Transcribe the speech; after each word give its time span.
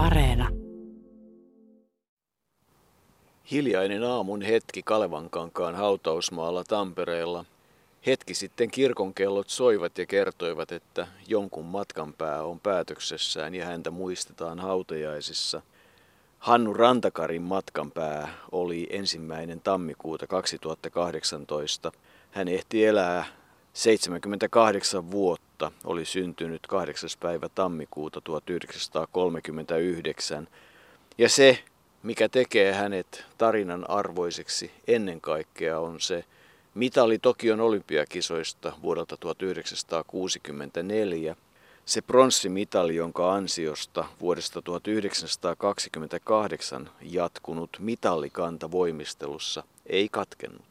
Areena. 0.00 0.48
Hiljainen 3.50 4.04
aamun 4.04 4.42
hetki 4.42 4.82
Kalevankankaan 4.82 5.74
hautausmaalla 5.74 6.64
Tampereella. 6.64 7.44
Hetki 8.06 8.34
sitten 8.34 8.70
kirkonkellot 8.70 9.48
soivat 9.48 9.98
ja 9.98 10.06
kertoivat, 10.06 10.72
että 10.72 11.06
jonkun 11.28 11.64
matkan 11.64 12.12
pää 12.12 12.42
on 12.42 12.60
päätöksessään 12.60 13.54
ja 13.54 13.66
häntä 13.66 13.90
muistetaan 13.90 14.58
hautajaisissa. 14.58 15.62
Hannu 16.38 16.74
Rantakarin 16.74 17.42
matkan 17.42 17.90
pää 17.90 18.28
oli 18.52 18.86
ensimmäinen 18.90 19.60
tammikuuta 19.60 20.26
2018. 20.26 21.92
Hän 22.30 22.48
ehti 22.48 22.86
elää 22.86 23.24
78 23.72 25.10
vuotta, 25.10 25.72
oli 25.84 26.04
syntynyt 26.04 26.66
8. 26.66 27.10
päivä 27.20 27.48
tammikuuta 27.48 28.20
1939. 28.20 30.48
Ja 31.18 31.28
se, 31.28 31.58
mikä 32.02 32.28
tekee 32.28 32.72
hänet 32.72 33.24
tarinan 33.38 33.90
arvoiseksi 33.90 34.70
ennen 34.86 35.20
kaikkea 35.20 35.80
on 35.80 36.00
se 36.00 36.24
mitali 36.74 37.18
Tokion 37.18 37.60
olympiakisoista 37.60 38.72
vuodelta 38.82 39.16
1964. 39.16 41.36
Se 41.84 42.02
pronssimitali, 42.02 42.96
jonka 42.96 43.34
ansiosta 43.34 44.04
vuodesta 44.20 44.62
1928 44.62 46.90
jatkunut 47.02 47.76
mitallikanta 47.78 48.70
voimistelussa 48.70 49.62
ei 49.86 50.08
katkennut. 50.08 50.69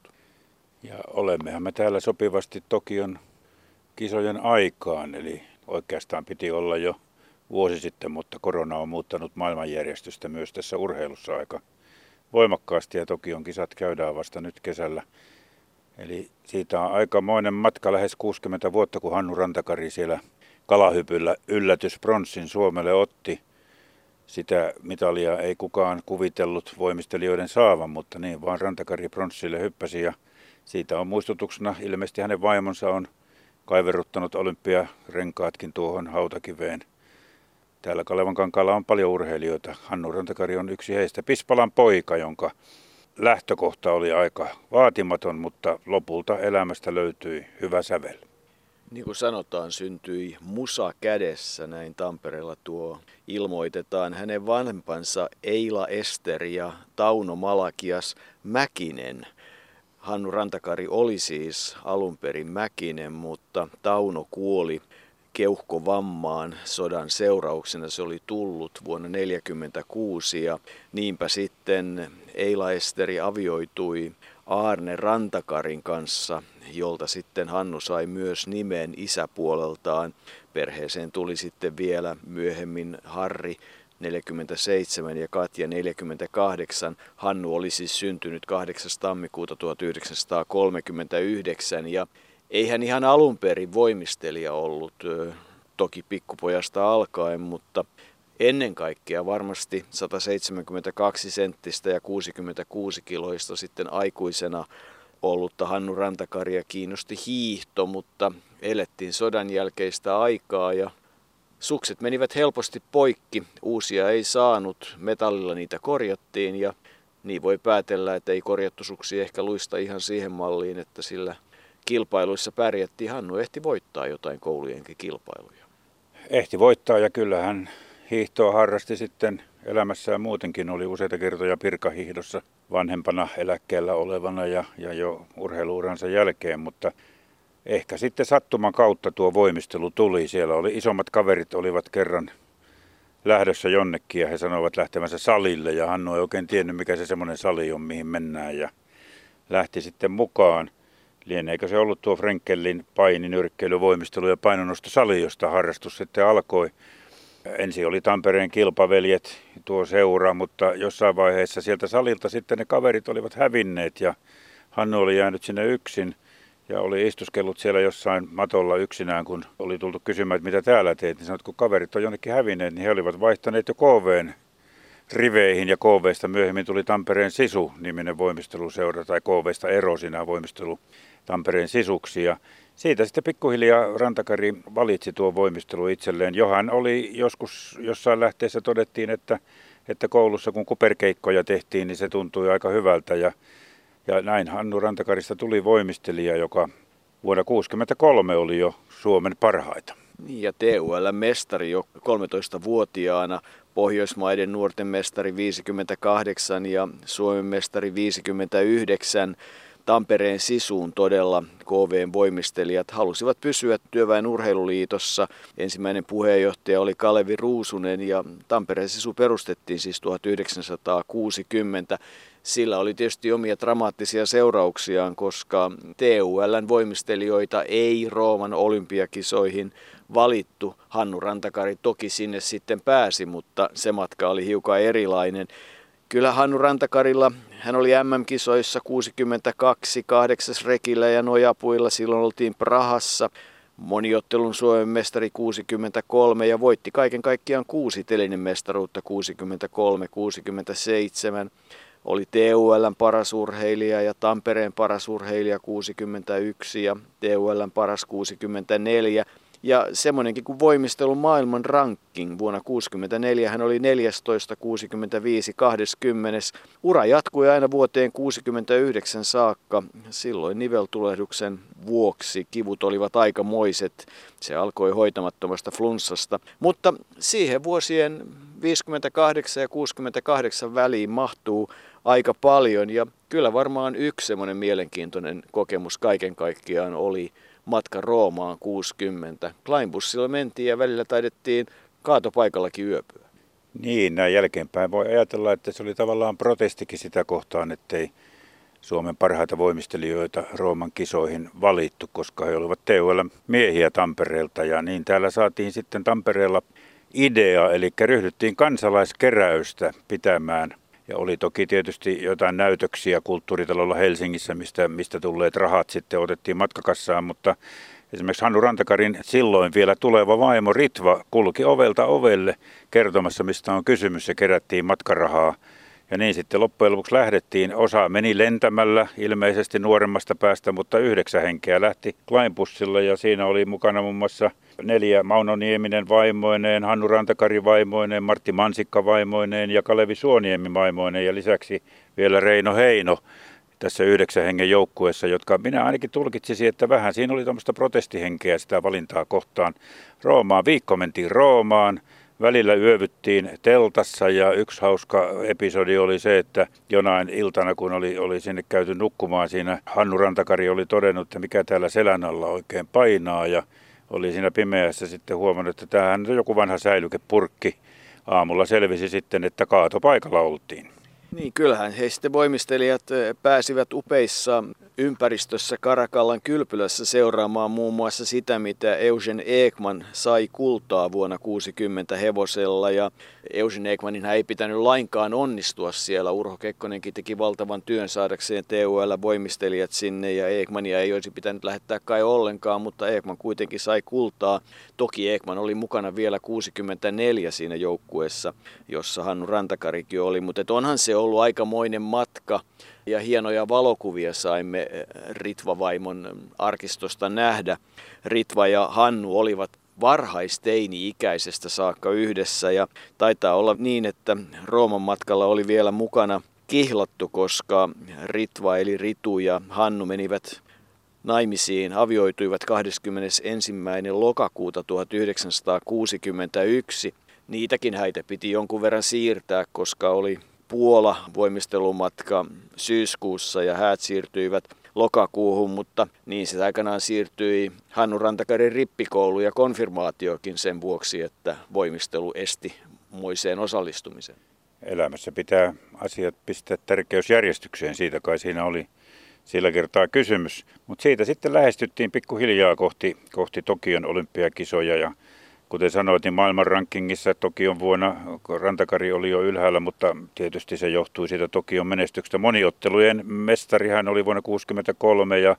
Ja 0.83 0.95
olemmehan 1.07 1.63
me 1.63 1.71
täällä 1.71 1.99
sopivasti 1.99 2.63
Tokion 2.69 3.19
kisojen 3.95 4.43
aikaan, 4.43 5.15
eli 5.15 5.41
oikeastaan 5.67 6.25
piti 6.25 6.51
olla 6.51 6.77
jo 6.77 6.95
vuosi 7.49 7.79
sitten, 7.79 8.11
mutta 8.11 8.37
korona 8.41 8.77
on 8.77 8.89
muuttanut 8.89 9.31
maailmanjärjestystä 9.35 10.29
myös 10.29 10.53
tässä 10.53 10.77
urheilussa 10.77 11.35
aika 11.35 11.59
voimakkaasti 12.33 12.97
ja 12.97 13.05
Tokion 13.05 13.43
kisat 13.43 13.75
käydään 13.75 14.15
vasta 14.15 14.41
nyt 14.41 14.59
kesällä. 14.59 15.03
Eli 15.97 16.29
siitä 16.45 16.81
on 16.81 16.91
aikamoinen 16.91 17.53
matka, 17.53 17.91
lähes 17.91 18.15
60 18.15 18.73
vuotta, 18.73 18.99
kun 18.99 19.11
Hannu 19.11 19.35
Rantakari 19.35 19.91
siellä 19.91 20.19
kalahypyllä 20.65 21.35
yllätyspronssin 21.47 22.47
Suomelle 22.47 22.93
otti. 22.93 23.41
Sitä 24.27 24.73
mitalia 24.83 25.39
ei 25.39 25.55
kukaan 25.55 26.01
kuvitellut 26.05 26.75
voimistelijoiden 26.77 27.47
saavan, 27.47 27.89
mutta 27.89 28.19
niin 28.19 28.41
vaan 28.41 28.61
Rantakari 28.61 29.09
pronssille 29.09 29.59
hyppäsi 29.59 30.01
ja 30.01 30.13
siitä 30.69 30.99
on 30.99 31.07
muistutuksena 31.07 31.75
ilmeisesti 31.81 32.21
hänen 32.21 32.41
vaimonsa 32.41 32.89
on 32.89 33.07
kaiveruttanut 33.65 34.35
olympiarenkaatkin 34.35 35.73
tuohon 35.73 36.07
hautakiveen. 36.07 36.79
Täällä 37.81 38.03
Kalevan 38.03 38.35
kankaalla 38.35 38.75
on 38.75 38.85
paljon 38.85 39.11
urheilijoita. 39.11 39.75
Hannu 39.83 40.11
Rantakari 40.11 40.57
on 40.57 40.69
yksi 40.69 40.95
heistä. 40.95 41.23
Pispalan 41.23 41.71
poika, 41.71 42.17
jonka 42.17 42.51
lähtökohta 43.17 43.91
oli 43.91 44.11
aika 44.11 44.47
vaatimaton, 44.71 45.35
mutta 45.35 45.79
lopulta 45.85 46.39
elämästä 46.39 46.95
löytyi 46.95 47.45
hyvä 47.61 47.81
sävel. 47.81 48.17
Niin 48.91 49.05
kuin 49.05 49.15
sanotaan, 49.15 49.71
syntyi 49.71 50.37
musa 50.41 50.93
kädessä, 51.01 51.67
näin 51.67 51.95
Tampereella 51.95 52.55
tuo 52.63 52.99
ilmoitetaan. 53.27 54.13
Hänen 54.13 54.45
vanhempansa 54.45 55.29
Eila 55.43 55.87
Ester 55.87 56.43
ja 56.43 56.73
Tauno 56.95 57.35
Malakias 57.35 58.15
Mäkinen. 58.43 59.27
Hannu 59.99 60.31
Rantakari 60.31 60.87
oli 60.87 61.19
siis 61.19 61.75
alun 61.83 62.17
perin 62.17 62.51
Mäkinen, 62.51 63.13
mutta 63.13 63.67
Tauno 63.81 64.27
kuoli 64.31 64.81
keuhkovammaan 65.33 66.55
sodan 66.65 67.09
seurauksena. 67.09 67.89
Se 67.89 68.01
oli 68.01 68.19
tullut 68.27 68.71
vuonna 68.85 69.07
1946 69.07 70.43
ja 70.43 70.59
niinpä 70.93 71.27
sitten 71.27 72.11
Eila 72.33 72.71
Esteri 72.71 73.19
avioitui 73.19 74.11
Aarne 74.45 74.95
Rantakarin 74.95 75.83
kanssa, 75.83 76.43
jolta 76.71 77.07
sitten 77.07 77.49
Hannu 77.49 77.79
sai 77.79 78.05
myös 78.05 78.47
nimen 78.47 78.93
isäpuoleltaan. 78.97 80.13
Perheeseen 80.53 81.11
tuli 81.11 81.35
sitten 81.35 81.77
vielä 81.77 82.15
myöhemmin 82.27 82.97
Harri 83.03 83.57
47 83.99 85.17
ja 85.17 85.27
Katja 85.27 85.67
48. 85.67 86.97
Hannu 87.15 87.55
oli 87.55 87.69
siis 87.69 87.99
syntynyt 87.99 88.45
8. 88.45 88.91
tammikuuta 88.99 89.55
1939 89.55 91.87
ja 91.87 92.07
ei 92.49 92.67
hän 92.67 92.83
ihan 92.83 93.03
alun 93.03 93.37
perin 93.37 93.73
voimistelija 93.73 94.53
ollut, 94.53 94.93
toki 95.77 96.03
pikkupojasta 96.09 96.93
alkaen, 96.93 97.41
mutta 97.41 97.85
ennen 98.39 98.75
kaikkea 98.75 99.25
varmasti 99.25 99.85
172 99.89 101.31
senttistä 101.31 101.89
ja 101.89 102.01
66 102.01 103.01
kiloista 103.01 103.55
sitten 103.55 103.93
aikuisena 103.93 104.65
ollutta 105.21 105.67
Hannu 105.67 105.95
Rantakaria 105.95 106.63
kiinnosti 106.67 107.15
hiihto, 107.27 107.85
mutta 107.85 108.31
elettiin 108.61 109.13
sodan 109.13 109.49
jälkeistä 109.49 110.19
aikaa 110.19 110.73
ja 110.73 110.91
sukset 111.59 112.01
menivät 112.01 112.35
helposti 112.35 112.81
poikki, 112.91 113.43
uusia 113.61 114.09
ei 114.09 114.23
saanut, 114.23 114.95
metallilla 114.99 115.55
niitä 115.55 115.79
korjattiin 115.81 116.55
ja 116.55 116.73
niin 117.23 117.41
voi 117.41 117.57
päätellä, 117.57 118.15
että 118.15 118.31
ei 118.31 118.41
korjattu 118.41 118.83
suksi 118.83 119.21
ehkä 119.21 119.43
luista 119.43 119.77
ihan 119.77 120.01
siihen 120.01 120.31
malliin, 120.31 120.79
että 120.79 121.01
sillä 121.01 121.35
kilpailuissa 121.85 122.51
pärjättiin. 122.51 123.11
Hannu 123.11 123.35
ehti 123.35 123.63
voittaa 123.63 124.07
jotain 124.07 124.39
koulujenkin 124.39 124.95
kilpailuja. 124.97 125.65
Ehti 126.29 126.59
voittaa 126.59 126.97
ja 126.99 127.09
kyllähän 127.09 127.69
hiihtoa 128.11 128.51
harrasti 128.51 128.97
sitten 128.97 129.41
elämässään 129.65 130.21
muutenkin. 130.21 130.69
Oli 130.69 130.85
useita 130.85 131.17
kertoja 131.17 131.57
pirkahihdossa 131.57 132.41
vanhempana 132.71 133.27
eläkkeellä 133.37 133.93
olevana 133.93 134.45
ja, 134.45 134.63
ja 134.77 134.93
jo 134.93 135.25
urheiluuransa 135.37 136.07
jälkeen, 136.07 136.59
mutta 136.59 136.91
ehkä 137.69 137.97
sitten 137.97 138.25
sattuman 138.25 138.73
kautta 138.73 139.11
tuo 139.11 139.33
voimistelu 139.33 139.91
tuli. 139.91 140.27
Siellä 140.27 140.53
oli 140.53 140.77
isommat 140.77 141.09
kaverit, 141.09 141.53
olivat 141.53 141.89
kerran 141.89 142.31
lähdössä 143.25 143.69
jonnekin 143.69 144.21
ja 144.21 144.27
he 144.27 144.37
sanoivat 144.37 144.77
lähtevänsä 144.77 145.17
salille 145.17 145.71
ja 145.71 145.87
Hannu 145.87 146.15
ei 146.15 146.21
oikein 146.21 146.47
tiennyt 146.47 146.75
mikä 146.75 146.95
se 146.95 147.05
semmoinen 147.05 147.37
sali 147.37 147.71
on 147.71 147.81
mihin 147.81 148.07
mennään 148.07 148.57
ja 148.57 148.69
lähti 149.49 149.81
sitten 149.81 150.11
mukaan. 150.11 150.71
Lieneekö 151.25 151.67
se 151.67 151.77
ollut 151.77 152.01
tuo 152.01 152.15
Frenkelin 152.15 152.85
paini, 152.95 153.29
nyrkkeily, 153.29 153.79
voimistelu 153.79 154.27
ja 154.27 154.37
painonnostosali, 154.37 155.21
josta 155.21 155.49
harrastus 155.49 155.97
sitten 155.97 156.25
alkoi. 156.25 156.69
Ensin 157.45 157.87
oli 157.87 158.01
Tampereen 158.01 158.51
kilpaveljet, 158.51 159.41
tuo 159.65 159.85
seura, 159.85 160.33
mutta 160.33 160.65
jossain 160.65 161.15
vaiheessa 161.15 161.61
sieltä 161.61 161.87
salilta 161.87 162.29
sitten 162.29 162.57
ne 162.57 162.65
kaverit 162.65 163.09
olivat 163.09 163.33
hävinneet 163.33 164.01
ja 164.01 164.13
Hannu 164.69 164.99
oli 164.99 165.17
jäänyt 165.17 165.43
sinne 165.43 165.65
yksin 165.65 166.15
ja 166.69 166.81
oli 166.81 167.07
istuskellut 167.07 167.57
siellä 167.57 167.79
jossain 167.79 168.27
matolla 168.31 168.77
yksinään, 168.77 169.25
kun 169.25 169.43
oli 169.59 169.77
tultu 169.77 170.01
kysymään, 170.03 170.35
että 170.35 170.45
mitä 170.45 170.61
täällä 170.61 170.95
teet, 170.95 171.17
niin 171.17 171.25
sanoit, 171.25 171.41
kun 171.41 171.55
kaverit 171.55 171.95
on 171.95 172.03
jonnekin 172.03 172.33
hävinneet, 172.33 172.73
niin 172.73 172.83
he 172.83 172.91
olivat 172.91 173.19
vaihtaneet 173.19 173.67
jo 173.67 173.73
KVn 173.73 174.33
riveihin 175.13 175.69
ja 175.69 175.77
KVsta 175.77 176.27
myöhemmin 176.27 176.65
tuli 176.65 176.83
Tampereen 176.83 177.31
Sisu-niminen 177.31 178.17
voimisteluseura 178.17 179.05
tai 179.05 179.21
KVsta 179.21 179.69
ero 179.69 179.97
siinä 179.97 180.25
voimistelu 180.25 180.79
Tampereen 181.25 181.67
sisuksi 181.67 182.23
ja 182.23 182.37
siitä 182.75 183.05
sitten 183.05 183.23
pikkuhiljaa 183.23 183.97
Rantakari 183.97 184.53
valitsi 184.75 185.13
tuo 185.13 185.35
voimistelu 185.35 185.87
itselleen. 185.87 186.35
Johan 186.35 186.69
oli 186.69 187.11
joskus 187.13 187.79
jossain 187.81 188.19
lähteessä 188.19 188.61
todettiin, 188.61 189.09
että, 189.09 189.39
että 189.87 190.07
koulussa 190.07 190.51
kun 190.51 190.65
kuperkeikkoja 190.65 191.43
tehtiin, 191.43 191.87
niin 191.87 191.97
se 191.97 192.09
tuntui 192.09 192.51
aika 192.51 192.69
hyvältä 192.69 193.15
ja, 193.15 193.31
ja 194.07 194.21
näin 194.21 194.47
Hannu 194.47 194.79
Rantakarista 194.79 195.35
tuli 195.35 195.63
voimistelija, 195.63 196.35
joka 196.35 196.69
vuonna 197.23 197.43
1963 197.43 198.35
oli 198.35 198.59
jo 198.59 198.75
Suomen 198.89 199.35
parhaita. 199.39 199.93
Ja 200.27 200.53
TUL-mestari 200.53 201.71
jo 201.71 201.83
13-vuotiaana, 201.97 203.39
Pohjoismaiden 203.73 204.51
nuorten 204.51 204.87
mestari 204.87 205.35
58 205.35 206.65
ja 206.65 206.87
Suomen 207.05 207.45
mestari 207.45 207.95
59. 207.95 209.35
Tampereen 209.89 210.39
sisuun 210.39 210.93
todella 210.93 211.43
KVn 211.65 212.13
voimistelijat 212.13 212.91
halusivat 212.91 213.37
pysyä 213.41 213.77
työväen 213.91 214.27
urheiluliitossa. 214.27 215.27
Ensimmäinen 215.57 216.05
puheenjohtaja 216.05 216.81
oli 216.81 216.93
Kalevi 216.95 217.35
Ruusunen 217.35 218.01
ja 218.01 218.23
Tampereen 218.47 218.89
sisu 218.89 219.13
perustettiin 219.13 219.79
siis 219.79 220.01
1960. 220.01 221.99
Sillä 222.43 222.79
oli 222.79 222.93
tietysti 222.93 223.31
omia 223.31 223.59
dramaattisia 223.59 224.25
seurauksiaan, 224.25 225.15
koska 225.15 225.71
TULn 225.97 226.67
voimistelijoita 226.67 227.63
ei 227.63 228.07
Rooman 228.09 228.53
olympiakisoihin 228.53 229.71
valittu. 230.13 230.75
Hannu 230.89 231.19
Rantakari 231.19 231.77
toki 231.81 232.09
sinne 232.09 232.39
sitten 232.39 232.81
pääsi, 232.81 233.25
mutta 233.25 233.69
se 233.73 233.91
matka 233.91 234.29
oli 234.29 234.45
hiukan 234.45 234.81
erilainen. 234.81 235.47
Kyllä 236.09 236.31
Hannu 236.31 236.57
Rantakarilla, 236.57 237.31
hän 237.59 237.75
oli 237.75 237.89
MM-kisoissa 238.03 238.79
62, 238.83 240.03
kahdeksas 240.05 240.65
rekillä 240.65 241.09
ja 241.09 241.23
nojapuilla, 241.23 241.89
silloin 241.89 242.21
oltiin 242.21 242.55
Prahassa. 242.55 243.29
moniottelun 243.77 244.53
Suomen 244.53 244.87
mestari 244.89 245.29
63 245.33 246.47
ja 246.47 246.59
voitti 246.59 246.91
kaiken 246.91 247.21
kaikkiaan 247.21 247.65
kuusi 247.67 248.03
telinen 248.03 248.39
mestaruutta 248.39 249.01
63, 249.03 250.07
67. 250.07 251.51
Oli 252.05 252.25
TULn 252.25 252.95
paras 252.95 253.33
urheilija 253.33 254.01
ja 254.01 254.13
Tampereen 254.13 254.73
paras 254.73 255.09
urheilija 255.09 255.59
61 255.59 256.83
ja 256.83 256.95
TULn 257.19 257.71
paras 257.71 258.05
64 258.05 259.25
ja 259.63 259.87
semmoinenkin 259.93 260.43
kuin 260.43 260.59
voimistelun 260.59 261.17
maailman 261.17 261.65
ranking 261.65 262.39
vuonna 262.39 262.59
1964 262.59 263.49
hän 263.49 263.61
oli 263.61 263.79
14, 263.79 264.55
65, 264.55 265.53
20. 265.55 266.39
Ura 266.83 267.05
jatkui 267.05 267.49
aina 267.49 267.71
vuoteen 267.71 268.11
69 268.11 269.25
saakka. 269.25 269.83
Silloin 270.09 270.59
niveltulehduksen 270.59 271.59
vuoksi 271.85 272.47
kivut 272.51 272.83
olivat 272.83 273.15
aikamoiset. 273.15 274.05
Se 274.39 274.55
alkoi 274.55 274.91
hoitamattomasta 274.91 275.71
flunssasta. 275.71 276.39
Mutta 276.59 276.93
siihen 277.19 277.63
vuosien 277.63 278.25
58 278.61 279.61
ja 279.61 279.67
68 279.67 280.75
väliin 280.75 281.09
mahtuu 281.09 281.69
aika 282.05 282.33
paljon 282.33 282.89
ja 282.89 283.07
kyllä 283.29 283.53
varmaan 283.53 283.95
yksi 283.95 284.27
semmoinen 284.27 284.57
mielenkiintoinen 284.57 285.43
kokemus 285.51 285.97
kaiken 285.97 286.35
kaikkiaan 286.35 286.93
oli 286.93 287.31
matka 287.69 288.01
Roomaan 288.01 288.57
60. 288.59 289.53
Kleinbussilla 289.65 290.27
mentiin 290.27 290.67
ja 290.67 290.77
välillä 290.77 291.05
taidettiin 291.05 291.65
kaatopaikallakin 292.01 292.87
yöpyä. 292.87 293.29
Niin, 293.79 294.15
näin 294.15 294.33
jälkeenpäin 294.33 294.91
voi 294.91 295.07
ajatella, 295.07 295.53
että 295.53 295.71
se 295.71 295.83
oli 295.83 295.95
tavallaan 295.95 296.37
protestikin 296.37 296.99
sitä 296.99 297.23
kohtaan, 297.23 297.71
ettei 297.71 298.11
Suomen 298.81 299.17
parhaita 299.17 299.57
voimistelijoita 299.57 300.43
Rooman 300.53 300.91
kisoihin 300.93 301.49
valittu, 301.61 302.09
koska 302.13 302.45
he 302.45 302.55
olivat 302.55 302.85
TUL 302.85 303.23
miehiä 303.47 303.91
Tampereelta. 303.91 304.65
Ja 304.65 304.81
niin 304.81 305.05
täällä 305.05 305.29
saatiin 305.29 305.71
sitten 305.71 306.03
Tampereella 306.03 306.61
idea, 307.13 307.71
eli 307.71 307.91
ryhdyttiin 308.01 308.55
kansalaiskeräystä 308.55 309.91
pitämään 310.07 310.73
ja 311.09 311.17
oli 311.17 311.37
toki 311.37 311.67
tietysti 311.67 312.23
jotain 312.23 312.57
näytöksiä 312.57 313.21
kulttuuritalolla 313.23 313.95
Helsingissä, 313.95 314.55
mistä, 314.55 314.87
mistä 314.87 315.19
tulleet 315.19 315.55
rahat 315.55 315.89
sitten 315.89 316.19
otettiin 316.19 316.57
matkakassaan, 316.57 317.23
mutta 317.23 317.55
esimerkiksi 318.13 318.43
Hannu 318.43 318.61
Rantakarin 318.61 319.17
silloin 319.21 319.73
vielä 319.75 319.95
tuleva 319.99 320.39
vaimo 320.39 320.73
Ritva 320.73 321.23
kulki 321.31 321.65
ovelta 321.65 322.05
ovelle 322.05 322.55
kertomassa, 322.91 323.43
mistä 323.43 323.73
on 323.73 323.85
kysymys 323.85 324.27
ja 324.27 324.35
kerättiin 324.35 324.85
matkarahaa. 324.85 325.55
Ja 326.11 326.17
niin 326.17 326.33
sitten 326.33 326.59
loppujen 326.59 326.91
lopuksi 326.91 327.15
lähdettiin. 327.15 327.75
Osa 327.75 328.09
meni 328.09 328.37
lentämällä 328.37 329.07
ilmeisesti 329.17 329.79
nuoremmasta 329.79 330.35
päästä, 330.35 330.71
mutta 330.71 330.99
yhdeksän 330.99 331.41
henkeä 331.41 331.81
lähti 331.81 332.15
Kleinbussilla 332.25 333.01
ja 333.01 333.17
siinä 333.17 333.45
oli 333.45 333.65
mukana 333.65 334.01
muun 334.01 334.15
muassa 334.15 334.51
neljä 334.83 335.23
Mauno 335.23 335.55
Nieminen 335.55 336.09
vaimoineen, 336.09 336.83
Hannu 336.83 337.07
Rantakari 337.07 337.63
vaimoineen, 337.63 338.23
Martti 338.23 338.51
Mansikka 338.51 339.05
vaimoineen 339.05 339.71
ja 339.71 339.83
Kalevi 339.83 340.15
Suoniemi 340.15 340.73
vaimoineen 340.73 341.25
ja 341.25 341.35
lisäksi 341.35 341.83
vielä 342.17 342.39
Reino 342.39 342.75
Heino 342.75 343.17
tässä 343.79 344.03
yhdeksän 344.03 344.43
hengen 344.43 344.69
joukkueessa, 344.69 345.27
jotka 345.27 345.57
minä 345.57 345.83
ainakin 345.83 346.09
tulkitsisin, 346.09 346.67
että 346.67 346.89
vähän 346.89 347.13
siinä 347.13 347.33
oli 347.33 347.43
tuommoista 347.43 347.73
protestihenkeä 347.73 348.57
sitä 348.57 348.83
valintaa 348.83 349.25
kohtaan. 349.25 349.73
Roomaan, 350.23 350.65
viikko 350.65 350.97
mentiin 350.97 351.31
Roomaan, 351.31 352.01
välillä 352.41 352.73
yövyttiin 352.73 353.49
teltassa 353.61 354.29
ja 354.29 354.53
yksi 354.53 354.81
hauska 354.81 355.29
episodi 355.47 355.97
oli 355.97 356.19
se, 356.19 356.39
että 356.39 356.67
jonain 356.89 357.29
iltana, 357.29 357.75
kun 357.75 357.91
oli, 357.91 358.17
oli 358.17 358.41
sinne 358.41 358.63
käyty 358.69 358.95
nukkumaan, 358.95 359.49
siinä 359.49 359.81
Hannu 359.85 360.17
Rantakari 360.17 360.69
oli 360.69 360.85
todennut, 360.85 361.27
että 361.27 361.39
mikä 361.39 361.63
täällä 361.63 361.89
selän 361.89 362.23
alla 362.23 362.47
oikein 362.47 362.87
painaa 362.87 363.47
ja 363.47 363.63
oli 364.09 364.31
siinä 364.31 364.51
pimeässä 364.51 365.07
sitten 365.07 365.37
huomannut, 365.37 365.75
että 365.75 365.97
tämähän 365.97 366.25
on 366.29 366.35
joku 366.35 366.55
vanha 366.55 366.77
säilykepurkki. 366.77 367.75
Aamulla 368.27 368.65
selvisi 368.65 369.09
sitten, 369.09 369.43
että 369.43 369.65
kaatopaikalla 369.65 370.39
oltiin. 370.39 370.89
Niin, 371.35 371.53
kyllähän 371.53 371.91
he 371.91 372.09
sitten 372.09 372.33
voimistelijat 372.33 373.11
eh, 373.11 373.35
pääsivät 373.43 373.93
upeissa 373.93 374.63
ympäristössä 374.99 375.77
Karakallan 375.81 376.41
kylpylässä 376.41 377.05
seuraamaan 377.05 377.71
muun 377.71 377.93
muassa 377.93 378.25
sitä, 378.25 378.59
mitä 378.59 378.95
Eugen 378.95 379.43
Ekman 379.45 380.05
sai 380.11 380.47
kultaa 380.51 381.11
vuonna 381.11 381.37
60 381.37 382.17
hevosella. 382.17 382.91
Ja 382.91 383.11
Eugen 383.53 383.85
Ekmanin 383.85 384.25
ei 384.25 384.43
pitänyt 384.43 384.77
lainkaan 384.77 385.33
onnistua 385.33 385.91
siellä. 385.91 386.31
Urho 386.31 386.57
Kekkonenkin 386.57 387.13
teki 387.13 387.37
valtavan 387.37 387.81
työn 387.81 388.09
saadakseen 388.09 388.63
TUL 388.65 389.21
voimistelijat 389.21 389.91
sinne 389.91 390.33
ja 390.33 390.47
Ekmania 390.47 391.01
ei 391.01 391.13
olisi 391.13 391.31
pitänyt 391.31 391.63
lähettää 391.63 391.99
kai 391.99 392.23
ollenkaan, 392.23 392.81
mutta 392.81 393.07
Ekman 393.07 393.37
kuitenkin 393.37 393.79
sai 393.79 394.01
kultaa. 394.05 394.61
Toki 394.97 395.29
Ekman 395.29 395.57
oli 395.57 395.75
mukana 395.75 396.15
vielä 396.15 396.39
64 396.39 397.51
siinä 397.51 397.75
joukkueessa, 397.75 398.53
jossa 398.87 399.23
Hannu 399.23 399.45
Rantakarikin 399.45 400.21
oli, 400.21 400.41
mutta 400.41 400.63
onhan 400.69 400.97
se 400.97 401.15
ollut 401.15 401.39
aikamoinen 401.39 402.01
matka 402.01 402.59
ja 403.09 403.19
hienoja 403.19 403.67
valokuvia 403.67 404.33
saimme 404.33 404.81
eh, 404.81 405.05
Ritva-vaimon 405.29 406.37
arkistosta 406.57 407.29
nähdä. 407.29 407.77
Ritva 408.25 408.67
ja 408.67 408.87
Hannu 408.87 409.39
olivat 409.39 409.69
varhaisteini-ikäisestä 410.01 411.69
saakka 411.69 412.11
yhdessä 412.11 412.71
ja 412.71 412.87
taitaa 413.17 413.55
olla 413.55 413.75
niin, 413.79 414.05
että 414.05 414.37
Rooman 414.65 415.01
matkalla 415.01 415.45
oli 415.45 415.67
vielä 415.67 415.91
mukana 415.91 416.41
kihlattu, 416.67 417.27
koska 417.27 417.89
Ritva 418.23 418.77
eli 418.77 418.97
Ritu 418.97 419.39
ja 419.39 419.61
Hannu 419.69 420.05
menivät 420.05 420.61
naimisiin, 421.23 421.93
avioituivat 421.93 422.65
21. 422.65 423.73
lokakuuta 424.11 424.83
1961. 424.83 427.13
Niitäkin 427.47 427.93
häitä 427.93 428.23
piti 428.27 428.51
jonkun 428.51 428.81
verran 428.81 429.03
siirtää, 429.03 429.63
koska 429.71 430.09
oli 430.09 430.39
Puola 430.69 431.15
voimistelumatka 431.35 432.45
syyskuussa 432.75 433.63
ja 433.63 433.77
häät 433.77 433.99
siirtyivät 433.99 434.63
lokakuuhun, 434.95 435.69
mutta 435.69 436.07
niin 436.25 436.47
se 436.47 436.63
aikanaan 436.63 437.01
siirtyi 437.01 437.71
Hannu 437.89 438.17
Rantakarin 438.17 438.71
rippikoulu 438.71 439.39
ja 439.39 439.51
konfirmaatiokin 439.51 440.57
sen 440.57 440.81
vuoksi, 440.81 441.21
että 441.21 441.55
voimistelu 441.73 442.31
esti 442.35 442.75
moiseen 443.11 443.59
osallistumisen. 443.59 444.35
Elämässä 444.83 445.31
pitää 445.31 445.73
asiat 445.93 446.35
pistää 446.45 446.77
tärkeysjärjestykseen, 446.85 447.95
siitä 447.95 448.19
kai 448.19 448.39
siinä 448.39 448.65
oli 448.65 448.87
sillä 449.45 449.71
kertaa 449.71 450.07
kysymys. 450.07 450.65
Mutta 450.87 451.03
siitä 451.03 451.25
sitten 451.25 451.53
lähestyttiin 451.53 452.11
pikkuhiljaa 452.11 452.75
kohti, 452.75 453.17
kohti 453.33 453.61
Tokion 453.61 454.05
olympiakisoja 454.05 454.97
ja 454.97 455.11
Kuten 455.69 455.91
sanoit, 455.91 456.23
niin 456.23 456.33
maailman 456.33 456.67
rankingissa 456.67 457.33
Tokion 457.33 457.79
vuonna 457.79 458.15
Rantakari 458.61 459.11
oli 459.11 459.29
jo 459.29 459.43
ylhäällä, 459.43 459.79
mutta 459.79 460.15
tietysti 460.35 460.77
se 460.77 460.89
johtui 460.89 461.27
siitä 461.27 461.47
Tokion 461.47 461.87
menestyksestä. 461.87 462.37
Moniottelujen 462.37 463.21
mestari 463.25 463.89
hän 463.89 464.07
oli 464.07 464.25
vuonna 464.25 464.41
1963 464.41 465.39
ja 465.39 465.55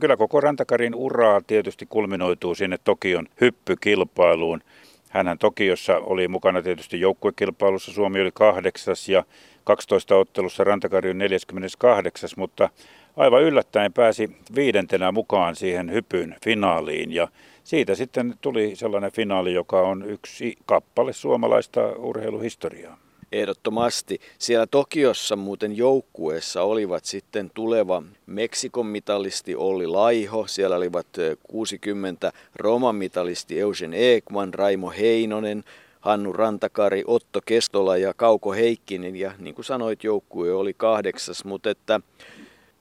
kyllä 0.00 0.16
koko 0.16 0.40
Rantakarin 0.40 0.94
uraa 0.94 1.40
tietysti 1.46 1.86
kulminoituu 1.88 2.54
sinne 2.54 2.78
Tokion 2.84 3.28
hyppykilpailuun. 3.40 4.60
Hänhän 5.10 5.38
Tokiossa 5.38 5.96
oli 5.96 6.28
mukana 6.28 6.62
tietysti 6.62 7.00
joukkuekilpailussa, 7.00 7.92
Suomi 7.92 8.20
oli 8.20 8.30
kahdeksas 8.34 9.08
ja 9.08 9.24
12 9.64 10.16
ottelussa 10.16 10.64
Rantakari 10.64 11.10
on 11.10 11.18
48, 11.18 12.30
mutta 12.36 12.68
aivan 13.16 13.42
yllättäen 13.42 13.92
pääsi 13.92 14.30
viidentenä 14.54 15.12
mukaan 15.12 15.56
siihen 15.56 15.92
hypyn 15.92 16.36
finaaliin 16.44 17.12
ja 17.12 17.28
siitä 17.66 17.94
sitten 17.94 18.34
tuli 18.40 18.76
sellainen 18.76 19.12
finaali, 19.12 19.54
joka 19.54 19.80
on 19.80 20.10
yksi 20.10 20.56
kappale 20.66 21.12
suomalaista 21.12 21.88
urheiluhistoriaa. 21.88 22.98
Ehdottomasti. 23.32 24.20
Siellä 24.38 24.66
Tokiossa 24.66 25.36
muuten 25.36 25.76
joukkueessa 25.76 26.62
olivat 26.62 27.04
sitten 27.04 27.50
tuleva 27.54 28.02
Meksikon 28.26 28.86
mitalisti 28.86 29.56
Olli 29.56 29.86
Laiho, 29.86 30.46
siellä 30.46 30.76
olivat 30.76 31.06
60 31.48 32.32
Roman 32.56 32.96
mitalisti 32.96 33.60
Eugen 33.60 33.94
Ekman, 33.94 34.54
Raimo 34.54 34.90
Heinonen, 34.90 35.64
Hannu 36.00 36.32
Rantakari, 36.32 37.04
Otto 37.06 37.40
Kestola 37.46 37.96
ja 37.96 38.14
Kauko 38.14 38.52
Heikkinen 38.52 39.16
ja 39.16 39.32
niin 39.38 39.54
kuin 39.54 39.64
sanoit 39.64 40.04
joukkue 40.04 40.52
oli 40.52 40.74
kahdeksas, 40.74 41.44
mutta 41.44 41.70
että 41.70 42.00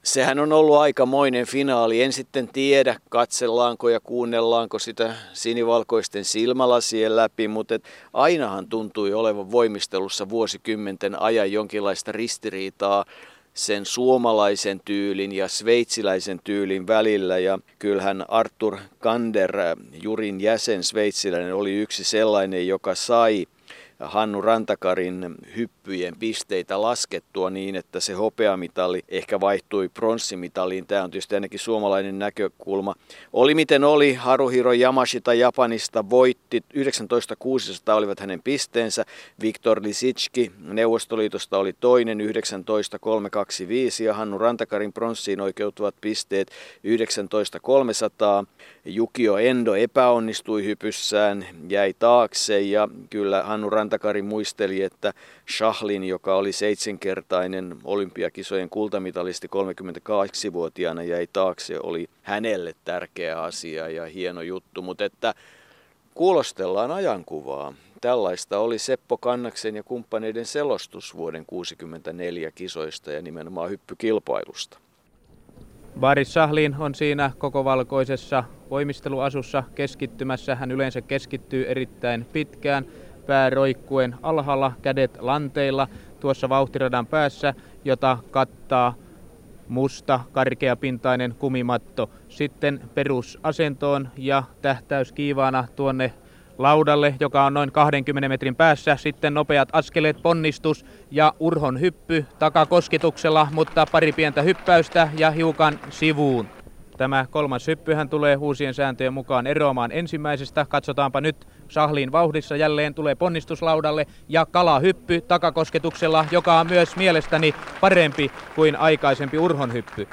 sehän 0.05 0.39
on 0.39 0.53
ollut 0.53 0.77
aikamoinen 0.77 1.45
finaali. 1.45 2.01
En 2.01 2.13
sitten 2.13 2.47
tiedä, 2.47 2.99
katsellaanko 3.09 3.89
ja 3.89 3.99
kuunnellaanko 3.99 4.79
sitä 4.79 5.15
sinivalkoisten 5.33 6.25
silmälasien 6.25 7.15
läpi, 7.15 7.47
mutta 7.47 7.79
ainahan 8.13 8.67
tuntui 8.67 9.13
olevan 9.13 9.51
voimistelussa 9.51 10.29
vuosikymmenten 10.29 11.21
ajan 11.21 11.51
jonkinlaista 11.51 12.11
ristiriitaa 12.11 13.05
sen 13.53 13.85
suomalaisen 13.85 14.81
tyylin 14.85 15.31
ja 15.31 15.47
sveitsiläisen 15.47 16.39
tyylin 16.43 16.87
välillä. 16.87 17.37
Ja 17.37 17.59
kyllähän 17.79 18.25
Arthur 18.27 18.77
Kander, 18.99 19.57
Jurin 20.03 20.41
jäsen 20.41 20.83
sveitsiläinen, 20.83 21.55
oli 21.55 21.73
yksi 21.73 22.03
sellainen, 22.03 22.67
joka 22.67 22.95
sai 22.95 23.45
Hannu 23.99 24.41
Rantakarin 24.41 25.35
hyppyjen 25.55 26.15
pisteitä 26.19 26.81
laskettua 26.81 27.49
niin, 27.49 27.75
että 27.75 27.99
se 27.99 28.13
hopeamitali 28.13 29.03
ehkä 29.09 29.39
vaihtui 29.39 29.89
pronssimitaliin. 29.89 30.87
Tämä 30.87 31.03
on 31.03 31.11
tietysti 31.11 31.35
ainakin 31.35 31.59
suomalainen 31.59 32.19
näkökulma. 32.19 32.95
Oli 33.33 33.55
miten 33.55 33.83
oli, 33.83 34.13
Haruhiro 34.13 34.73
Yamashita 34.73 35.33
Japanista 35.33 36.09
voitti 36.09 36.63
19.600 36.77 36.79
olivat 37.93 38.19
hänen 38.19 38.41
pisteensä. 38.41 39.05
Viktor 39.41 39.83
Lisitski 39.83 40.51
Neuvostoliitosta 40.59 41.57
oli 41.57 41.73
toinen 41.79 42.19
19.325 42.19 44.03
ja 44.03 44.13
Hannu 44.13 44.37
Rantakarin 44.37 44.93
pronssiin 44.93 45.41
oikeutuvat 45.41 45.95
pisteet 46.01 46.51
19.300. 46.51 48.47
Jukio 48.85 49.37
Endo 49.37 49.73
epäonnistui 49.73 50.65
hypyssään, 50.65 51.45
jäi 51.69 51.93
taakse 51.99 52.61
ja 52.61 52.87
kyllä 53.09 53.43
Hannu 53.43 53.69
Rantakari 53.85 54.21
muisteli, 54.21 54.81
että 54.81 55.13
Shahlin, 55.57 56.03
joka 56.03 56.35
oli 56.35 56.51
seitsemänkertainen 56.51 57.77
olympiakisojen 57.83 58.69
kultamitalisti 58.69 59.47
32-vuotiaana, 59.47 61.03
jäi 61.03 61.27
taakse, 61.33 61.79
oli 61.83 62.09
hänelle 62.21 62.75
tärkeä 62.85 63.41
asia 63.41 63.89
ja 63.89 64.05
hieno 64.05 64.41
juttu, 64.41 64.81
mutta 64.81 65.05
että 65.05 65.33
kuulostellaan 66.13 66.91
ajankuvaa. 66.91 67.73
Tällaista 68.01 68.59
oli 68.59 68.79
Seppo 68.79 69.17
Kannaksen 69.17 69.75
ja 69.75 69.83
kumppaneiden 69.83 70.45
selostus 70.45 71.17
vuoden 71.17 71.45
1964 71.45 72.51
kisoista 72.51 73.11
ja 73.11 73.21
nimenomaan 73.21 73.69
hyppykilpailusta. 73.69 74.77
Baris 75.99 76.33
Sahlin 76.33 76.75
on 76.79 76.95
siinä 76.95 77.31
koko 77.37 77.65
valkoisessa 77.65 78.43
voimisteluasussa 78.69 79.63
keskittymässä. 79.75 80.55
Hän 80.55 80.71
yleensä 80.71 81.01
keskittyy 81.01 81.65
erittäin 81.67 82.25
pitkään 82.33 82.85
pääroikkuen 83.27 84.15
alhaalla, 84.23 84.71
kädet 84.81 85.17
lanteilla 85.19 85.87
tuossa 86.19 86.49
vauhtiradan 86.49 87.07
päässä, 87.07 87.53
jota 87.85 88.17
kattaa 88.31 88.93
musta 89.67 90.19
karkeapintainen 90.31 91.35
kumimatto. 91.39 92.09
Sitten 92.29 92.81
perusasentoon 92.93 94.09
ja 94.17 94.43
tähtäys 94.61 95.11
kiivaana 95.11 95.67
tuonne 95.75 96.13
laudalle, 96.57 97.15
joka 97.19 97.45
on 97.45 97.53
noin 97.53 97.71
20 97.71 98.29
metrin 98.29 98.55
päässä. 98.55 98.95
Sitten 98.95 99.33
nopeat 99.33 99.69
askeleet, 99.73 100.17
ponnistus 100.21 100.85
ja 101.11 101.33
urhon 101.39 101.79
hyppy 101.79 102.25
takakosketuksella, 102.39 103.47
mutta 103.51 103.85
pari 103.91 104.11
pientä 104.11 104.41
hyppäystä 104.41 105.09
ja 105.17 105.31
hiukan 105.31 105.79
sivuun. 105.89 106.47
Tämä 106.97 107.25
kolmas 107.31 107.67
hyppyhän 107.67 108.09
tulee 108.09 108.35
uusien 108.35 108.73
sääntöjen 108.73 109.13
mukaan 109.13 109.47
eroamaan 109.47 109.91
ensimmäisestä. 109.91 110.65
Katsotaanpa 110.69 111.21
nyt 111.21 111.47
Sahlin 111.69 112.11
vauhdissa 112.11 112.55
jälleen 112.55 112.93
tulee 112.93 113.15
ponnistuslaudalle 113.15 114.07
ja 114.29 114.45
kalahyppy 114.45 115.21
takakosketuksella, 115.21 116.25
joka 116.31 116.59
on 116.59 116.67
myös 116.67 116.95
mielestäni 116.95 117.55
parempi 117.81 118.31
kuin 118.55 118.75
aikaisempi 118.75 119.37
urhonhyppy. 119.37 120.07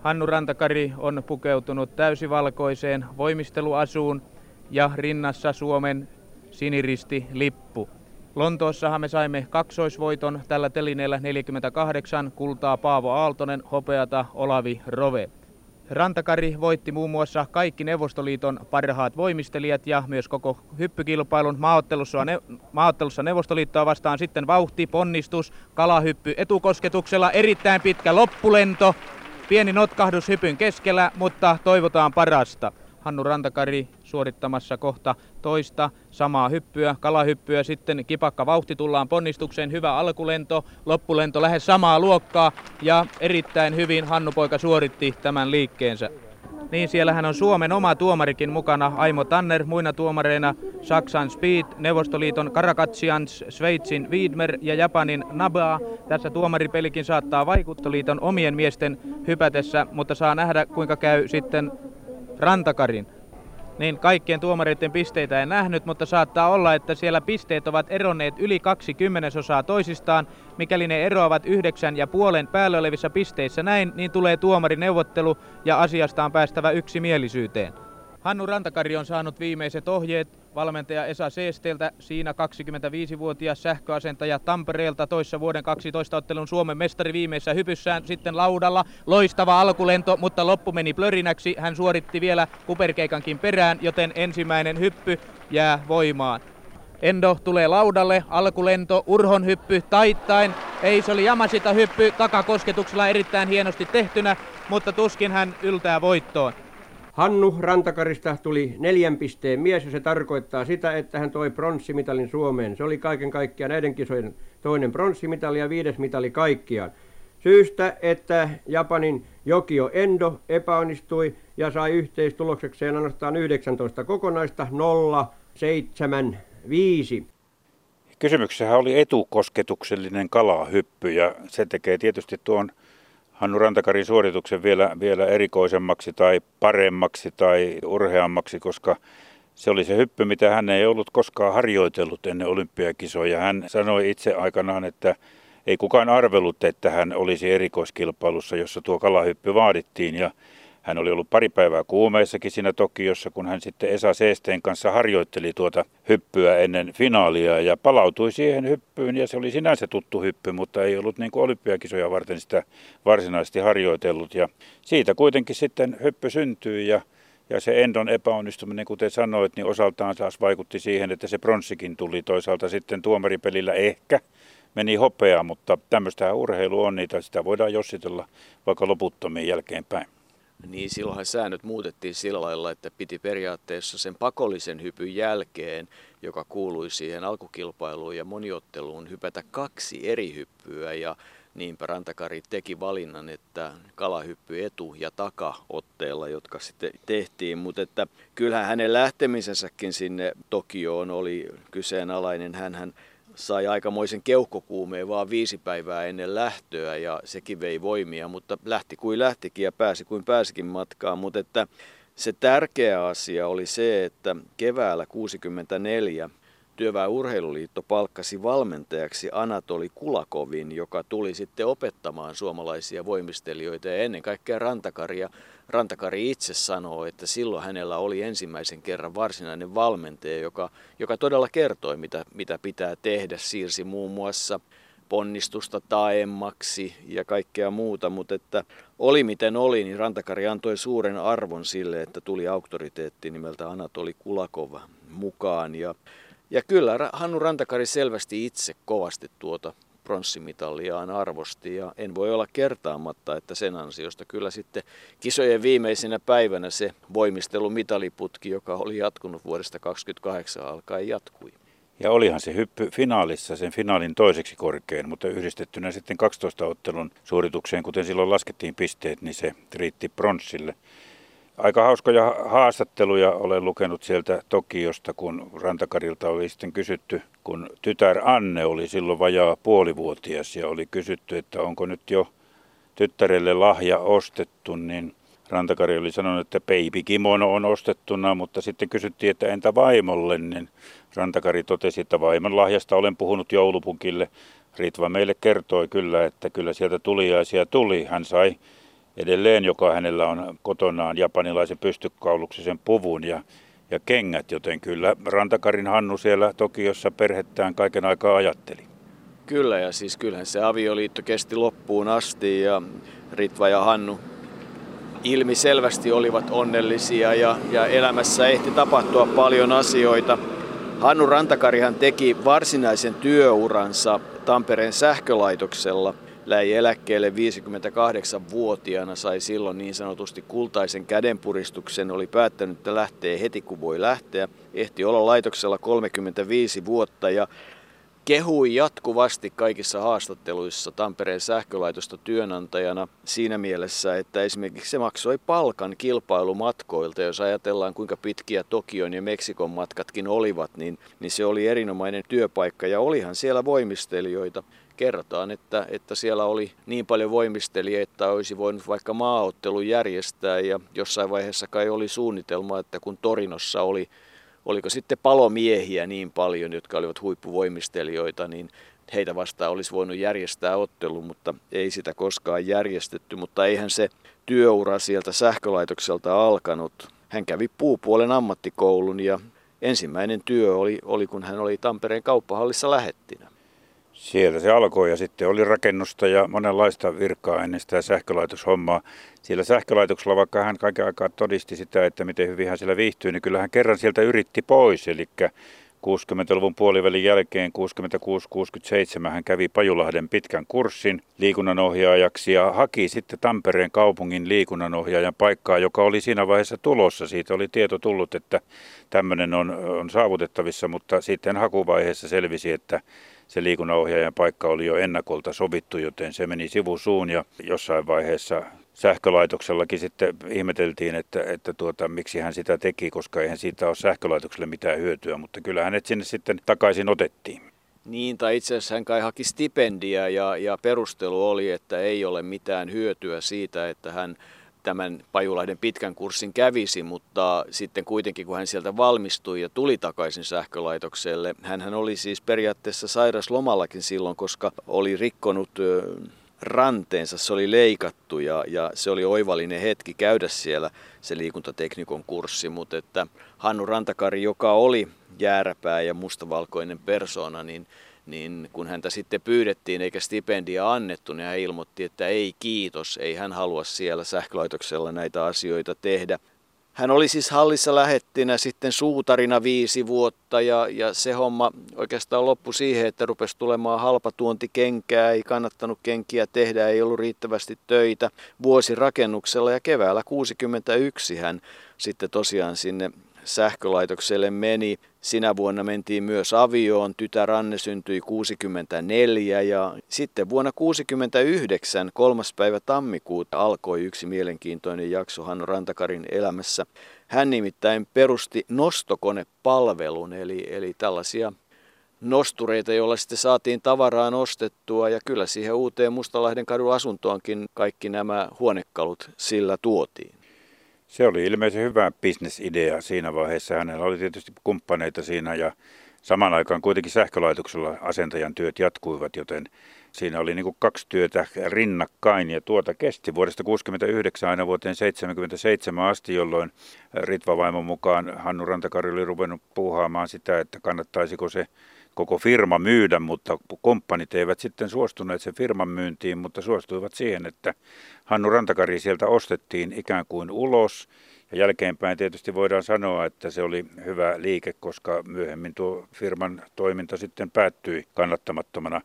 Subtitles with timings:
[0.00, 4.22] Hannu Rantakari on pukeutunut täysivalkoiseen voimisteluasuun
[4.70, 6.08] ja rinnassa Suomen
[6.50, 7.88] siniristi lippu.
[8.34, 15.30] Lontoossahan me saimme kaksoisvoiton tällä telineellä 48, kultaa Paavo Aaltonen, hopeata Olavi Rove.
[15.90, 22.38] Rantakari voitti muun muassa kaikki Neuvostoliiton parhaat voimistelijat ja myös koko hyppykilpailun maaottelussa, ne,
[22.72, 24.18] maaottelussa Neuvostoliittoa vastaan.
[24.18, 28.94] Sitten vauhti, ponnistus, kalahyppy etukosketuksella, erittäin pitkä loppulento,
[29.48, 32.72] pieni notkahdus hypyn keskellä, mutta toivotaan parasta.
[33.06, 40.64] Hannu Rantakari suorittamassa kohta toista samaa hyppyä, kalahyppyä, sitten kipakka vauhti tullaan ponnistukseen, hyvä alkulento,
[40.86, 46.10] loppulento lähes samaa luokkaa ja erittäin hyvin Hannu Poika suoritti tämän liikkeensä.
[46.70, 53.44] Niin, siellähän on Suomen oma tuomarikin mukana, Aimo Tanner, muina tuomareina Saksan Speed, Neuvostoliiton Karakatsians,
[53.48, 55.80] Sveitsin Wiedmer ja Japanin Nabaa.
[56.08, 61.72] Tässä tuomaripelikin saattaa vaikuttoliiton omien miesten hypätessä, mutta saa nähdä kuinka käy sitten
[62.38, 63.06] Rantakarin.
[63.78, 68.60] Niin kaikkien tuomareiden pisteitä en nähnyt, mutta saattaa olla, että siellä pisteet ovat eronneet yli
[68.60, 70.26] kaksi kymmenesosaa toisistaan.
[70.58, 76.24] Mikäli ne eroavat yhdeksän ja puolen päällä olevissa pisteissä näin, niin tulee tuomarineuvottelu ja asiasta
[76.24, 77.85] on päästävä yksimielisyyteen.
[78.26, 85.62] Hannu Rantakari on saanut viimeiset ohjeet valmentaja Esa Seesteltä, siinä 25-vuotias sähköasentaja Tampereelta toissa vuoden
[85.62, 88.84] 12 ottelun Suomen mestari viimeisessä hypyssään sitten laudalla.
[89.06, 91.56] Loistava alkulento, mutta loppu meni plörinäksi.
[91.58, 95.18] Hän suoritti vielä kuperkeikankin perään, joten ensimmäinen hyppy
[95.50, 96.40] jää voimaan.
[97.02, 100.54] Endo tulee laudalle, alkulento, urhon hyppy taittain.
[100.82, 104.36] Ei, se oli Jamasita hyppy takakosketuksella erittäin hienosti tehtynä,
[104.68, 106.65] mutta tuskin hän yltää voittoon.
[107.16, 112.76] Hannu Rantakarista tuli neljän pisteen mies ja se tarkoittaa sitä, että hän toi pronssimitalin Suomeen.
[112.76, 116.92] Se oli kaiken kaikkiaan näiden kisojen toinen pronssimitali ja viides mitali kaikkiaan.
[117.42, 124.66] Syystä, että Japanin Jokio Endo epäonnistui ja sai yhteistuloksekseen ainoastaan 19 kokonaista
[125.54, 127.26] 075.
[128.18, 132.70] Kysymyksessä oli etukosketuksellinen kalahyppy ja se tekee tietysti tuon
[133.36, 138.96] Hannu Rantakarin suorituksen vielä, vielä erikoisemmaksi tai paremmaksi tai urheammaksi, koska
[139.54, 143.40] se oli se hyppy, mitä hän ei ollut koskaan harjoitellut ennen olympiakisoja.
[143.40, 145.14] Hän sanoi itse aikanaan, että
[145.66, 150.14] ei kukaan arvellut, että hän olisi erikoiskilpailussa, jossa tuo kalahyppy vaadittiin.
[150.14, 150.30] Ja
[150.86, 155.52] hän oli ollut pari päivää kuumeissakin siinä Tokiossa, kun hän sitten Esa Seesteen kanssa harjoitteli
[155.52, 159.16] tuota hyppyä ennen finaalia ja palautui siihen hyppyyn.
[159.16, 162.62] Ja se oli sinänsä tuttu hyppy, mutta ei ollut niin kuin olympiakisoja varten sitä
[163.04, 164.34] varsinaisesti harjoitellut.
[164.34, 164.48] Ja
[164.82, 167.00] siitä kuitenkin sitten hyppy syntyi ja
[167.50, 172.22] ja se Endon epäonnistuminen, kuten sanoit, niin osaltaan taas vaikutti siihen, että se pronssikin tuli.
[172.22, 174.20] Toisaalta sitten tuomaripelillä ehkä
[174.74, 178.28] meni hopea, mutta tämmöistä urheilu on, niitä sitä voidaan jossitella
[178.66, 180.06] vaikka loputtomiin jälkeenpäin
[180.66, 185.88] niin silloinhan säännöt muutettiin sillä lailla, että piti periaatteessa sen pakollisen hypyn jälkeen,
[186.22, 190.94] joka kuului siihen alkukilpailuun ja moniotteluun, hypätä kaksi eri hyppyä.
[190.94, 191.16] Ja
[191.56, 197.58] Niinpä Rantakari teki valinnan, että kalahyppy etu- ja takaotteella, jotka sitten tehtiin.
[197.58, 202.54] Mutta että kyllähän hänen lähtemisensäkin sinne Tokioon oli kyseenalainen.
[202.54, 202.94] hän
[203.36, 209.18] sai aikamoisen keuhkokuumeen vaan viisi päivää ennen lähtöä ja sekin vei voimia, mutta lähti kuin
[209.18, 211.18] lähtikin ja pääsi kuin pääsikin matkaan.
[211.18, 211.66] Mutta että
[212.14, 216.30] se tärkeä asia oli se, että keväällä 64
[216.76, 224.58] Työväen urheiluliitto palkkasi valmentajaksi Anatoli Kulakovin, joka tuli sitten opettamaan suomalaisia voimistelijoita ja ennen kaikkea
[224.58, 225.30] Rantakaria.
[225.68, 231.96] Rantakari itse sanoo, että silloin hänellä oli ensimmäisen kerran varsinainen valmentaja, joka, joka todella kertoi,
[231.96, 233.38] mitä, mitä pitää tehdä.
[233.38, 234.60] Siirsi muun muassa
[235.08, 238.64] ponnistusta taemmaksi ja kaikkea muuta, mutta että
[238.98, 244.80] oli miten oli, niin Rantakari antoi suuren arvon sille, että tuli auktoriteetti nimeltä Anatoli Kulakova
[245.10, 245.74] mukaan.
[245.74, 245.94] Ja
[246.50, 249.72] ja kyllä Hannu Rantakari selvästi itse kovasti tuota
[250.06, 254.82] pronssimitaliaan arvosti ja en voi olla kertaamatta, että sen ansiosta kyllä sitten
[255.20, 261.52] kisojen viimeisenä päivänä se voimistelumitaliputki, joka oli jatkunut vuodesta 28 alkaen, jatkui.
[262.00, 267.82] Ja olihan se hyppy finaalissa sen finaalin toiseksi korkein, mutta yhdistettynä sitten 12 ottelun suoritukseen,
[267.82, 270.74] kuten silloin laskettiin pisteet, niin se riitti pronssille.
[271.56, 278.64] Aika hauskoja haastatteluja olen lukenut sieltä Tokiosta, kun Rantakarilta oli sitten kysytty, kun tytär Anne
[278.64, 282.28] oli silloin vajaa puolivuotias ja oli kysytty, että onko nyt jo
[282.94, 285.14] tyttärelle lahja ostettu, niin
[285.48, 290.68] Rantakari oli sanonut, että baby kimono on ostettuna, mutta sitten kysyttiin, että entä vaimolle, niin
[291.14, 294.28] Rantakari totesi, että vaimon lahjasta olen puhunut joulupukille.
[294.76, 298.04] Ritva meille kertoi kyllä, että kyllä sieltä tuliaisia tuli.
[298.04, 298.56] Hän sai
[299.16, 303.42] edelleen, joka hänellä on kotonaan japanilaisen pystykauluksisen puvun ja,
[303.90, 308.82] ja kengät, joten kyllä Rantakarin Hannu siellä Tokiossa perhettään kaiken aikaa ajatteli.
[309.46, 312.82] Kyllä ja siis kyllähän se avioliitto kesti loppuun asti ja
[313.32, 314.20] Ritva ja Hannu
[315.24, 320.38] ilmi selvästi olivat onnellisia ja, ja elämässä ehti tapahtua paljon asioita.
[321.00, 326.14] Hannu Rantakarihan teki varsinaisen työuransa Tampereen sähkölaitoksella–
[326.46, 333.80] läi eläkkeelle 58-vuotiaana, sai silloin niin sanotusti kultaisen kädenpuristuksen, oli päättänyt, että lähtee heti kun
[333.80, 334.48] voi lähteä.
[334.74, 337.48] Ehti olla laitoksella 35 vuotta ja
[338.24, 347.22] kehui jatkuvasti kaikissa haastatteluissa Tampereen sähkölaitosta työnantajana siinä mielessä, että esimerkiksi se maksoi palkan kilpailumatkoilta.
[347.22, 352.86] Jos ajatellaan kuinka pitkiä Tokion ja Meksikon matkatkin olivat, niin, niin se oli erinomainen työpaikka
[352.86, 354.62] ja olihan siellä voimistelijoita
[354.96, 360.80] kerrotaan, että, että siellä oli niin paljon voimistelijoita, että olisi voinut vaikka maaottelu järjestää ja
[360.94, 364.08] jossain vaiheessa kai oli suunnitelma, että kun Torinossa oli,
[364.64, 368.68] oliko sitten palomiehiä niin paljon, jotka olivat huippuvoimistelijoita, niin
[369.14, 373.36] heitä vastaan olisi voinut järjestää ottelu, mutta ei sitä koskaan järjestetty.
[373.36, 374.08] Mutta eihän se
[374.46, 377.08] työura sieltä sähkölaitokselta alkanut.
[377.28, 379.40] Hän kävi puupuolen ammattikoulun ja
[379.82, 383.55] ensimmäinen työ oli, oli kun hän oli Tampereen kauppahallissa lähettinä.
[384.16, 389.00] Siellä se alkoi ja sitten oli rakennusta ja monenlaista virkaa ennen sitä sähkölaitoshommaa.
[389.42, 393.42] Siellä sähkölaitoksella, vaikka hän kaiken aikaa todisti sitä, että miten hyvin hän siellä viihtyy, niin
[393.42, 395.08] kyllä hän kerran sieltä yritti pois.
[395.08, 395.28] Eli
[396.06, 397.72] 60-luvun puolivälin jälkeen
[399.26, 406.02] 66-67 hän kävi Pajulahden pitkän kurssin liikunnanohjaajaksi ja haki sitten Tampereen kaupungin liikunnanohjaajan paikkaa, joka
[406.02, 407.28] oli siinä vaiheessa tulossa.
[407.28, 408.60] Siitä oli tieto tullut, että
[409.10, 413.00] tämmöinen on, on saavutettavissa, mutta sitten hakuvaiheessa selvisi, että
[413.48, 418.62] se liikunnanohjaajan paikka oli jo ennakolta sovittu, joten se meni sivusuun ja jossain vaiheessa
[418.94, 424.66] sähkölaitoksellakin sitten ihmeteltiin, että, että tuota, miksi hän sitä teki, koska eihän siitä ole sähkölaitokselle
[424.66, 427.62] mitään hyötyä, mutta kyllä hänet sinne sitten takaisin otettiin.
[428.04, 432.42] Niin, tai itse asiassa hän kai haki stipendia ja, ja perustelu oli, että ei ole
[432.42, 434.36] mitään hyötyä siitä, että hän
[434.86, 440.44] tämän Pajulahden pitkän kurssin kävisi, mutta sitten kuitenkin kun hän sieltä valmistui ja tuli takaisin
[440.44, 445.70] sähkölaitokselle, hän oli siis periaatteessa sairas lomallakin silloin, koska oli rikkonut
[446.62, 452.68] ranteensa, se oli leikattu ja, ja se oli oivallinen hetki käydä siellä se liikuntateknikon kurssi,
[452.68, 453.26] mutta että
[453.58, 457.86] Hannu Rantakari, joka oli jääräpää ja mustavalkoinen persona, niin
[458.26, 463.34] niin kun häntä sitten pyydettiin eikä stipendia annettu, niin hän ilmoitti, että ei kiitos, ei
[463.34, 466.38] hän halua siellä sähkölaitoksella näitä asioita tehdä.
[466.92, 472.74] Hän oli siis hallissa lähettinä sitten suutarina viisi vuotta ja, ja se homma oikeastaan loppui
[472.74, 478.30] siihen, että rupesi tulemaan halpa tuontikenkää, ei kannattanut kenkiä tehdä, ei ollut riittävästi töitä
[478.62, 481.60] vuosi rakennuksella ja keväällä 61 hän
[481.98, 483.10] sitten tosiaan sinne
[483.46, 484.96] sähkölaitokselle meni.
[485.20, 492.80] Sinä vuonna mentiin myös avioon, tytär Anne syntyi 64 ja sitten vuonna 69, kolmas päivä
[492.80, 496.86] tammikuuta, alkoi yksi mielenkiintoinen jakso Hanno Rantakarin elämässä.
[497.26, 501.52] Hän nimittäin perusti nostokonepalvelun, eli, eli tällaisia
[502.20, 508.48] nostureita, joilla sitten saatiin tavaraa nostettua ja kyllä siihen uuteen Mustalahden kadun asuntoonkin kaikki nämä
[508.60, 510.35] huonekalut sillä tuotiin.
[511.16, 513.74] Se oli ilmeisen hyvä bisnesidea siinä vaiheessa.
[513.74, 515.72] Hänellä oli tietysti kumppaneita siinä ja
[516.22, 519.64] saman aikaan kuitenkin sähkölaitoksella asentajan työt jatkuivat, joten
[520.12, 526.34] siinä oli niin kaksi työtä rinnakkain ja tuota kesti vuodesta 1969 aina vuoteen 1977 asti,
[526.34, 526.72] jolloin
[527.14, 531.66] Ritva vaimon mukaan Hannu Rantakari oli ruvennut puuhaamaan sitä, että kannattaisiko se
[532.16, 537.74] koko firma myydä, mutta kumppanit eivät sitten suostuneet sen firman myyntiin, mutta suostuivat siihen, että
[538.24, 541.08] Hannu Rantakari sieltä ostettiin ikään kuin ulos.
[541.52, 547.16] Ja jälkeenpäin tietysti voidaan sanoa, että se oli hyvä liike, koska myöhemmin tuo firman toiminta
[547.16, 549.00] sitten päättyi kannattamattomana.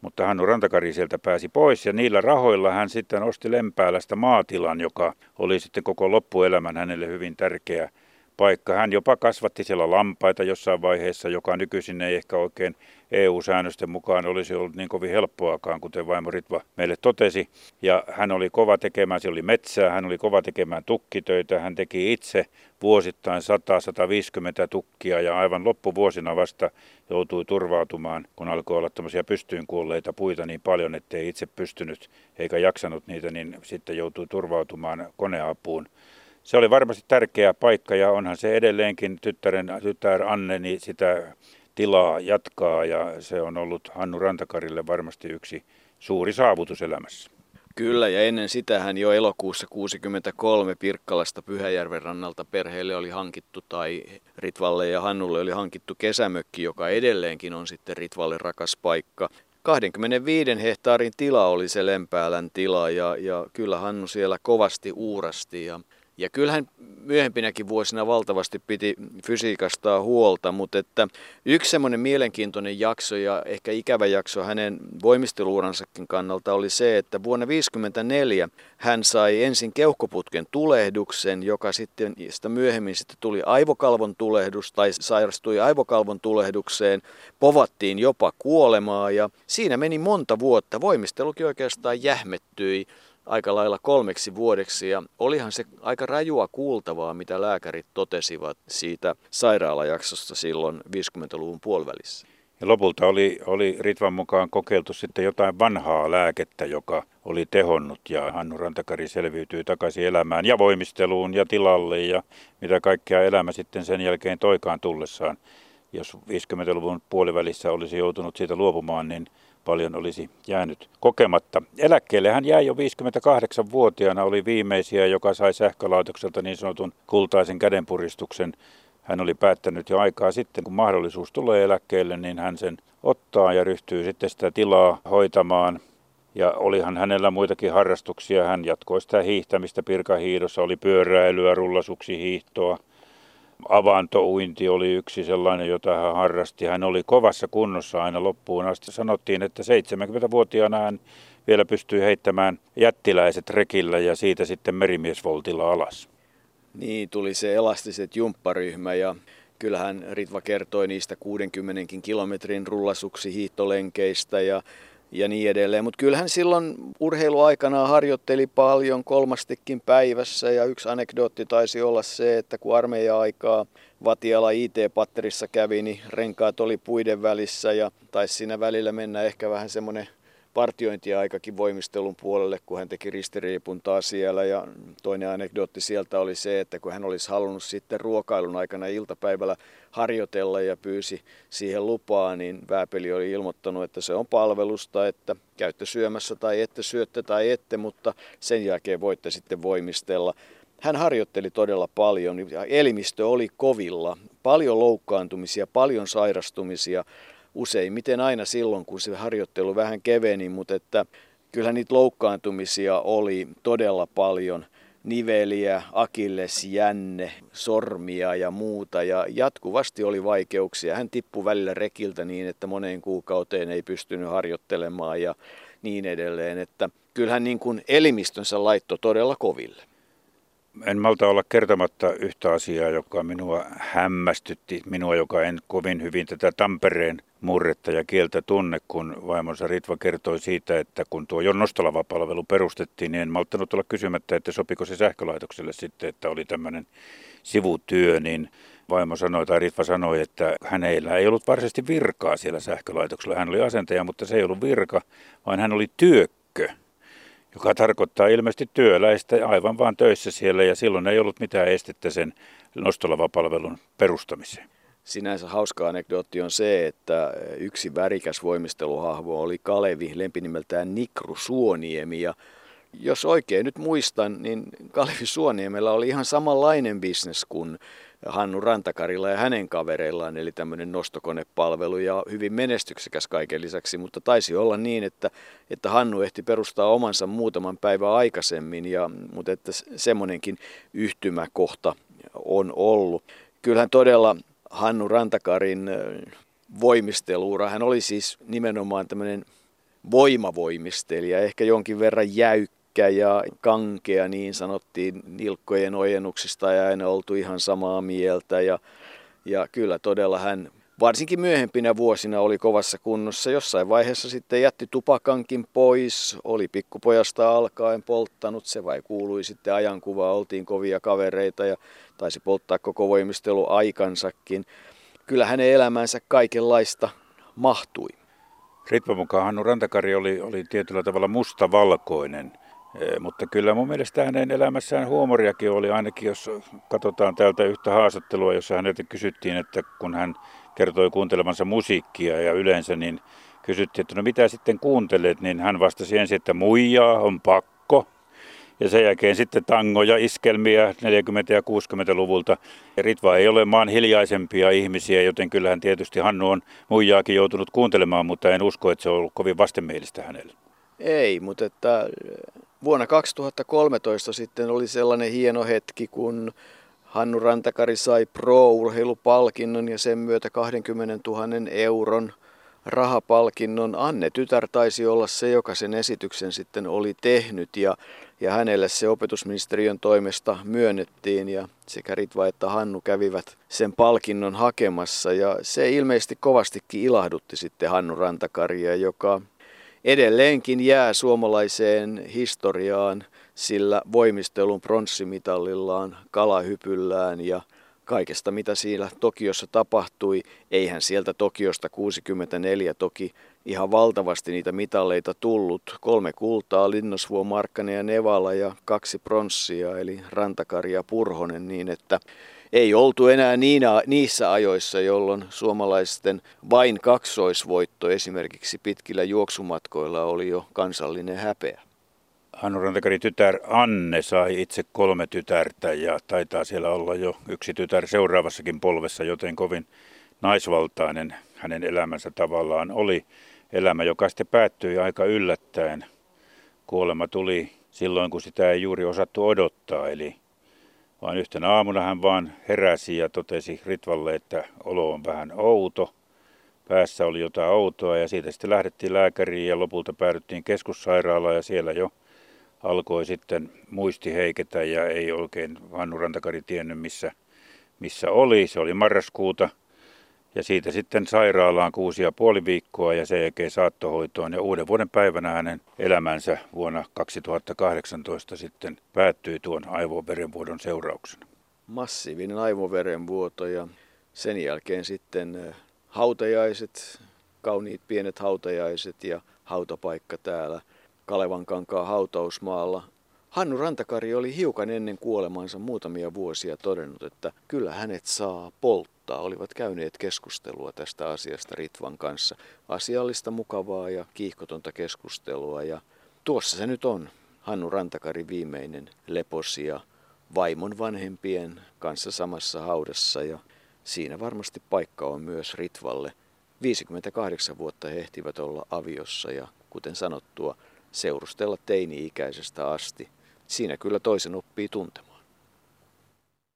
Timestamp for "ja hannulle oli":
54.88-55.50